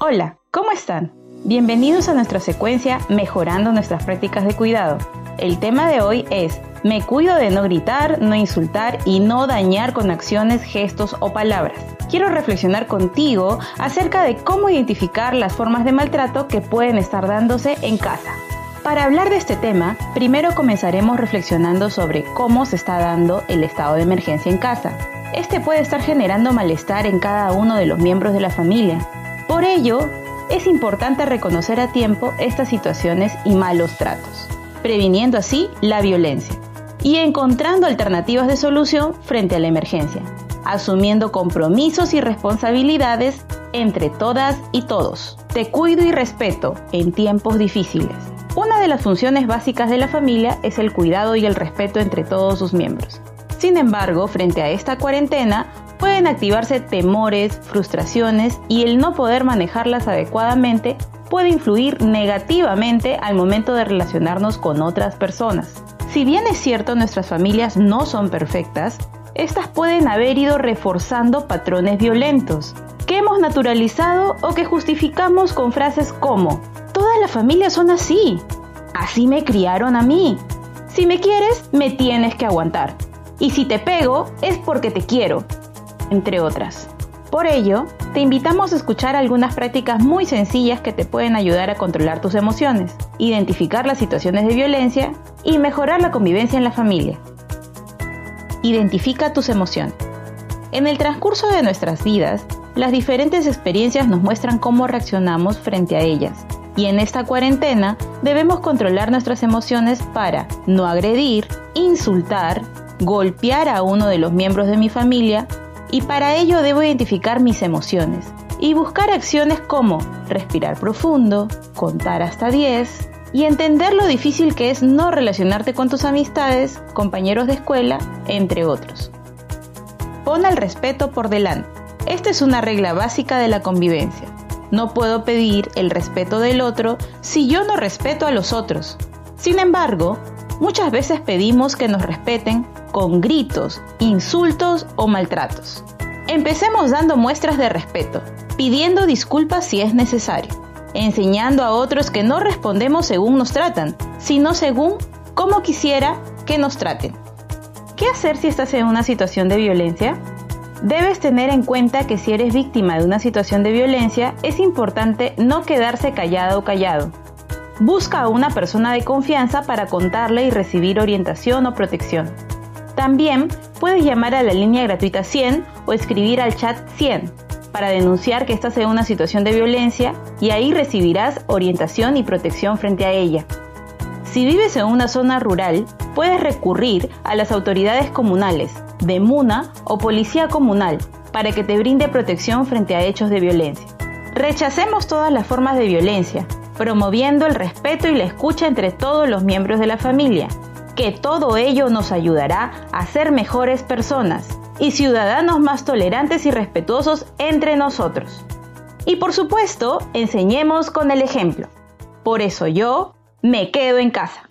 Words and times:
Hola, 0.00 0.38
¿cómo 0.50 0.72
están? 0.72 1.12
Bienvenidos 1.44 2.08
a 2.08 2.14
nuestra 2.14 2.40
secuencia 2.40 2.98
Mejorando 3.08 3.70
nuestras 3.70 4.04
prácticas 4.04 4.44
de 4.44 4.54
cuidado. 4.54 4.98
El 5.38 5.60
tema 5.60 5.88
de 5.88 6.00
hoy 6.00 6.24
es 6.30 6.60
Me 6.82 7.00
cuido 7.02 7.36
de 7.36 7.50
no 7.50 7.62
gritar, 7.62 8.20
no 8.20 8.34
insultar 8.34 8.98
y 9.04 9.20
no 9.20 9.46
dañar 9.46 9.92
con 9.92 10.10
acciones, 10.10 10.62
gestos 10.62 11.14
o 11.20 11.32
palabras. 11.32 11.78
Quiero 12.10 12.28
reflexionar 12.28 12.88
contigo 12.88 13.60
acerca 13.78 14.22
de 14.22 14.36
cómo 14.36 14.68
identificar 14.68 15.34
las 15.34 15.52
formas 15.52 15.84
de 15.84 15.92
maltrato 15.92 16.48
que 16.48 16.60
pueden 16.60 16.98
estar 16.98 17.28
dándose 17.28 17.76
en 17.82 17.98
casa. 17.98 18.32
Para 18.82 19.04
hablar 19.04 19.30
de 19.30 19.36
este 19.36 19.54
tema, 19.56 19.96
primero 20.14 20.54
comenzaremos 20.54 21.18
reflexionando 21.18 21.90
sobre 21.90 22.24
cómo 22.34 22.66
se 22.66 22.76
está 22.76 22.98
dando 22.98 23.42
el 23.48 23.62
estado 23.64 23.94
de 23.94 24.02
emergencia 24.02 24.50
en 24.50 24.58
casa. 24.58 24.96
Este 25.34 25.60
puede 25.60 25.80
estar 25.80 26.00
generando 26.00 26.52
malestar 26.52 27.06
en 27.06 27.18
cada 27.18 27.52
uno 27.52 27.76
de 27.76 27.86
los 27.86 27.98
miembros 27.98 28.32
de 28.32 28.40
la 28.40 28.50
familia. 28.50 29.06
Por 29.48 29.64
ello, 29.64 30.08
es 30.50 30.66
importante 30.66 31.26
reconocer 31.26 31.80
a 31.80 31.92
tiempo 31.92 32.32
estas 32.38 32.68
situaciones 32.68 33.32
y 33.44 33.54
malos 33.54 33.96
tratos, 33.96 34.48
previniendo 34.82 35.38
así 35.38 35.68
la 35.80 36.00
violencia 36.00 36.56
y 37.02 37.16
encontrando 37.16 37.86
alternativas 37.86 38.46
de 38.46 38.56
solución 38.56 39.14
frente 39.22 39.56
a 39.56 39.58
la 39.58 39.68
emergencia, 39.68 40.22
asumiendo 40.64 41.32
compromisos 41.32 42.14
y 42.14 42.20
responsabilidades 42.20 43.44
entre 43.72 44.10
todas 44.10 44.56
y 44.72 44.82
todos. 44.82 45.38
Te 45.52 45.70
cuido 45.70 46.04
y 46.04 46.12
respeto 46.12 46.74
en 46.92 47.12
tiempos 47.12 47.58
difíciles. 47.58 48.16
Una 48.54 48.80
de 48.80 48.88
las 48.88 49.02
funciones 49.02 49.46
básicas 49.46 49.90
de 49.90 49.98
la 49.98 50.08
familia 50.08 50.58
es 50.62 50.78
el 50.78 50.92
cuidado 50.92 51.36
y 51.36 51.44
el 51.44 51.54
respeto 51.54 52.00
entre 52.00 52.24
todos 52.24 52.58
sus 52.58 52.72
miembros. 52.72 53.20
Sin 53.58 53.76
embargo, 53.76 54.28
frente 54.28 54.62
a 54.62 54.70
esta 54.70 54.98
cuarentena, 54.98 55.66
pueden 55.98 56.26
activarse 56.26 56.80
temores, 56.80 57.58
frustraciones 57.62 58.58
y 58.68 58.82
el 58.82 58.98
no 58.98 59.14
poder 59.14 59.44
manejarlas 59.44 60.08
adecuadamente 60.08 60.96
puede 61.30 61.48
influir 61.48 62.02
negativamente 62.02 63.16
al 63.20 63.34
momento 63.34 63.74
de 63.74 63.84
relacionarnos 63.84 64.58
con 64.58 64.82
otras 64.82 65.16
personas. 65.16 65.82
Si 66.10 66.24
bien 66.24 66.44
es 66.46 66.58
cierto 66.58 66.94
nuestras 66.94 67.28
familias 67.28 67.76
no 67.76 68.06
son 68.06 68.30
perfectas, 68.30 68.98
estas 69.34 69.68
pueden 69.68 70.08
haber 70.08 70.38
ido 70.38 70.56
reforzando 70.56 71.46
patrones 71.46 71.98
violentos, 71.98 72.74
que 73.06 73.18
hemos 73.18 73.38
naturalizado 73.38 74.36
o 74.40 74.54
que 74.54 74.64
justificamos 74.64 75.52
con 75.52 75.72
frases 75.72 76.12
como 76.12 76.60
Todas 76.96 77.20
las 77.20 77.30
familias 77.30 77.74
son 77.74 77.90
así. 77.90 78.40
Así 78.94 79.26
me 79.26 79.44
criaron 79.44 79.96
a 79.96 80.02
mí. 80.02 80.38
Si 80.88 81.04
me 81.04 81.20
quieres, 81.20 81.68
me 81.70 81.90
tienes 81.90 82.34
que 82.36 82.46
aguantar. 82.46 82.96
Y 83.38 83.50
si 83.50 83.64
te 83.64 83.78
pego, 83.78 84.30
es 84.42 84.58
porque 84.58 84.90
te 84.90 85.02
quiero. 85.02 85.44
Entre 86.10 86.40
otras. 86.40 86.88
Por 87.30 87.46
ello, 87.46 87.86
te 88.14 88.20
invitamos 88.20 88.72
a 88.72 88.76
escuchar 88.76 89.16
algunas 89.16 89.54
prácticas 89.54 90.02
muy 90.02 90.26
sencillas 90.26 90.80
que 90.80 90.92
te 90.92 91.04
pueden 91.04 91.36
ayudar 91.36 91.68
a 91.70 91.74
controlar 91.74 92.20
tus 92.20 92.34
emociones, 92.34 92.94
identificar 93.18 93.86
las 93.86 93.98
situaciones 93.98 94.46
de 94.46 94.54
violencia 94.54 95.12
y 95.42 95.58
mejorar 95.58 96.00
la 96.00 96.12
convivencia 96.12 96.56
en 96.56 96.64
la 96.64 96.72
familia. 96.72 97.18
Identifica 98.62 99.32
tus 99.32 99.48
emociones. 99.48 99.94
En 100.72 100.86
el 100.86 100.98
transcurso 100.98 101.48
de 101.48 101.62
nuestras 101.62 102.04
vidas, 102.04 102.46
las 102.74 102.92
diferentes 102.92 103.46
experiencias 103.46 104.06
nos 104.08 104.22
muestran 104.22 104.58
cómo 104.58 104.86
reaccionamos 104.86 105.58
frente 105.58 105.96
a 105.96 106.00
ellas 106.00 106.46
y 106.76 106.86
en 106.86 107.00
esta 107.00 107.24
cuarentena 107.24 107.96
debemos 108.22 108.60
controlar 108.60 109.10
nuestras 109.10 109.42
emociones 109.42 110.02
para 110.12 110.46
no 110.66 110.86
agredir, 110.86 111.48
insultar, 111.74 112.62
golpear 113.00 113.68
a 113.68 113.82
uno 113.82 114.06
de 114.06 114.18
los 114.18 114.32
miembros 114.32 114.66
de 114.66 114.76
mi 114.76 114.88
familia 114.88 115.46
y 115.90 116.02
para 116.02 116.36
ello 116.36 116.62
debo 116.62 116.82
identificar 116.82 117.40
mis 117.40 117.62
emociones 117.62 118.26
y 118.58 118.74
buscar 118.74 119.10
acciones 119.10 119.60
como 119.60 119.98
respirar 120.28 120.78
profundo, 120.78 121.48
contar 121.74 122.22
hasta 122.22 122.50
10 122.50 123.10
y 123.32 123.44
entender 123.44 123.92
lo 123.92 124.06
difícil 124.06 124.54
que 124.54 124.70
es 124.70 124.82
no 124.82 125.10
relacionarte 125.10 125.74
con 125.74 125.88
tus 125.88 126.04
amistades, 126.04 126.80
compañeros 126.94 127.46
de 127.46 127.54
escuela, 127.54 127.98
entre 128.26 128.64
otros. 128.64 129.10
Pon 130.24 130.44
el 130.46 130.56
respeto 130.56 131.10
por 131.10 131.28
delante. 131.28 131.68
Esta 132.06 132.30
es 132.30 132.40
una 132.40 132.60
regla 132.60 132.92
básica 132.92 133.38
de 133.38 133.48
la 133.48 133.60
convivencia. 133.60 134.28
No 134.70 134.94
puedo 134.94 135.24
pedir 135.24 135.70
el 135.74 135.90
respeto 135.90 136.40
del 136.40 136.60
otro 136.60 136.98
si 137.20 137.48
yo 137.48 137.64
no 137.64 137.76
respeto 137.76 138.26
a 138.26 138.30
los 138.30 138.52
otros. 138.52 138.96
Sin 139.36 139.58
embargo, 139.58 140.18
muchas 140.60 140.90
veces 140.90 141.20
pedimos 141.20 141.76
que 141.76 141.88
nos 141.88 142.02
respeten 142.02 142.66
con 142.96 143.20
gritos, 143.20 143.82
insultos 143.98 144.86
o 144.96 145.06
maltratos. 145.06 145.84
Empecemos 146.28 146.92
dando 146.92 147.18
muestras 147.18 147.58
de 147.58 147.68
respeto, 147.68 148.22
pidiendo 148.56 149.04
disculpas 149.04 149.66
si 149.66 149.82
es 149.82 149.92
necesario, 149.92 150.50
enseñando 150.94 151.62
a 151.62 151.72
otros 151.72 152.10
que 152.10 152.22
no 152.22 152.40
respondemos 152.40 153.04
según 153.04 153.36
nos 153.36 153.52
tratan, 153.52 153.94
sino 154.16 154.54
según 154.54 154.94
cómo 155.34 155.60
quisiera 155.60 156.16
que 156.46 156.56
nos 156.56 156.78
traten. 156.78 157.14
¿Qué 157.96 158.06
hacer 158.08 158.38
si 158.38 158.48
estás 158.48 158.72
en 158.72 158.86
una 158.86 159.02
situación 159.02 159.50
de 159.50 159.58
violencia? 159.58 160.18
Debes 160.82 161.20
tener 161.20 161.50
en 161.50 161.64
cuenta 161.64 162.06
que 162.06 162.16
si 162.16 162.32
eres 162.32 162.54
víctima 162.54 162.98
de 162.98 163.04
una 163.04 163.18
situación 163.18 163.62
de 163.62 163.72
violencia, 163.72 164.32
es 164.42 164.58
importante 164.58 165.34
no 165.36 165.64
quedarse 165.64 166.12
callado 166.12 166.60
o 166.60 166.64
callado. 166.64 167.12
Busca 167.78 168.22
a 168.22 168.28
una 168.28 168.48
persona 168.48 168.94
de 168.94 169.04
confianza 169.04 169.64
para 169.64 169.84
contarle 169.84 170.46
y 170.46 170.50
recibir 170.50 170.98
orientación 170.98 171.66
o 171.66 171.74
protección. 171.74 172.32
También 172.96 173.48
puedes 173.78 174.04
llamar 174.04 174.34
a 174.34 174.42
la 174.42 174.54
línea 174.54 174.82
gratuita 174.82 175.22
100 175.22 175.64
o 175.84 175.92
escribir 175.92 176.40
al 176.40 176.56
chat 176.56 176.76
100 176.96 177.30
para 177.70 177.90
denunciar 177.90 178.46
que 178.46 178.54
estás 178.54 178.78
en 178.78 178.88
una 178.88 179.04
situación 179.04 179.44
de 179.44 179.52
violencia 179.52 180.14
y 180.40 180.50
ahí 180.50 180.72
recibirás 180.72 181.44
orientación 181.46 182.16
y 182.16 182.22
protección 182.22 182.78
frente 182.78 183.04
a 183.04 183.12
ella. 183.12 183.44
Si 184.24 184.46
vives 184.46 184.76
en 184.76 184.86
una 184.86 185.08
zona 185.08 185.38
rural, 185.40 185.84
puedes 186.14 186.40
recurrir 186.40 187.10
a 187.22 187.34
las 187.34 187.52
autoridades 187.52 188.10
comunales 188.10 188.72
de 189.00 189.20
MUNA 189.20 189.72
o 189.84 189.98
Policía 189.98 190.48
Comunal 190.48 190.96
para 191.32 191.52
que 191.52 191.64
te 191.64 191.76
brinde 191.76 192.08
protección 192.08 192.66
frente 192.66 192.96
a 192.96 193.02
hechos 193.02 193.28
de 193.28 193.40
violencia. 193.40 193.86
Rechacemos 194.34 195.06
todas 195.06 195.30
las 195.30 195.46
formas 195.46 195.76
de 195.76 195.86
violencia, 195.86 196.46
promoviendo 196.78 197.46
el 197.46 197.54
respeto 197.54 198.08
y 198.08 198.14
la 198.14 198.24
escucha 198.24 198.66
entre 198.66 198.90
todos 198.90 199.28
los 199.28 199.44
miembros 199.44 199.80
de 199.80 199.86
la 199.86 199.98
familia, 199.98 200.48
que 200.96 201.12
todo 201.12 201.56
ello 201.56 201.90
nos 201.90 202.10
ayudará 202.10 202.88
a 202.90 203.06
ser 203.06 203.30
mejores 203.30 203.82
personas 203.82 204.58
y 204.78 204.90
ciudadanos 204.90 205.60
más 205.60 205.84
tolerantes 205.84 206.46
y 206.46 206.50
respetuosos 206.50 207.26
entre 207.38 207.76
nosotros. 207.76 208.44
Y 209.04 209.16
por 209.16 209.32
supuesto, 209.32 209.98
enseñemos 210.14 210.90
con 210.90 211.10
el 211.10 211.22
ejemplo. 211.22 211.68
Por 212.24 212.42
eso 212.42 212.66
yo 212.66 213.14
me 213.42 213.70
quedo 213.70 213.98
en 213.98 214.10
casa. 214.10 214.50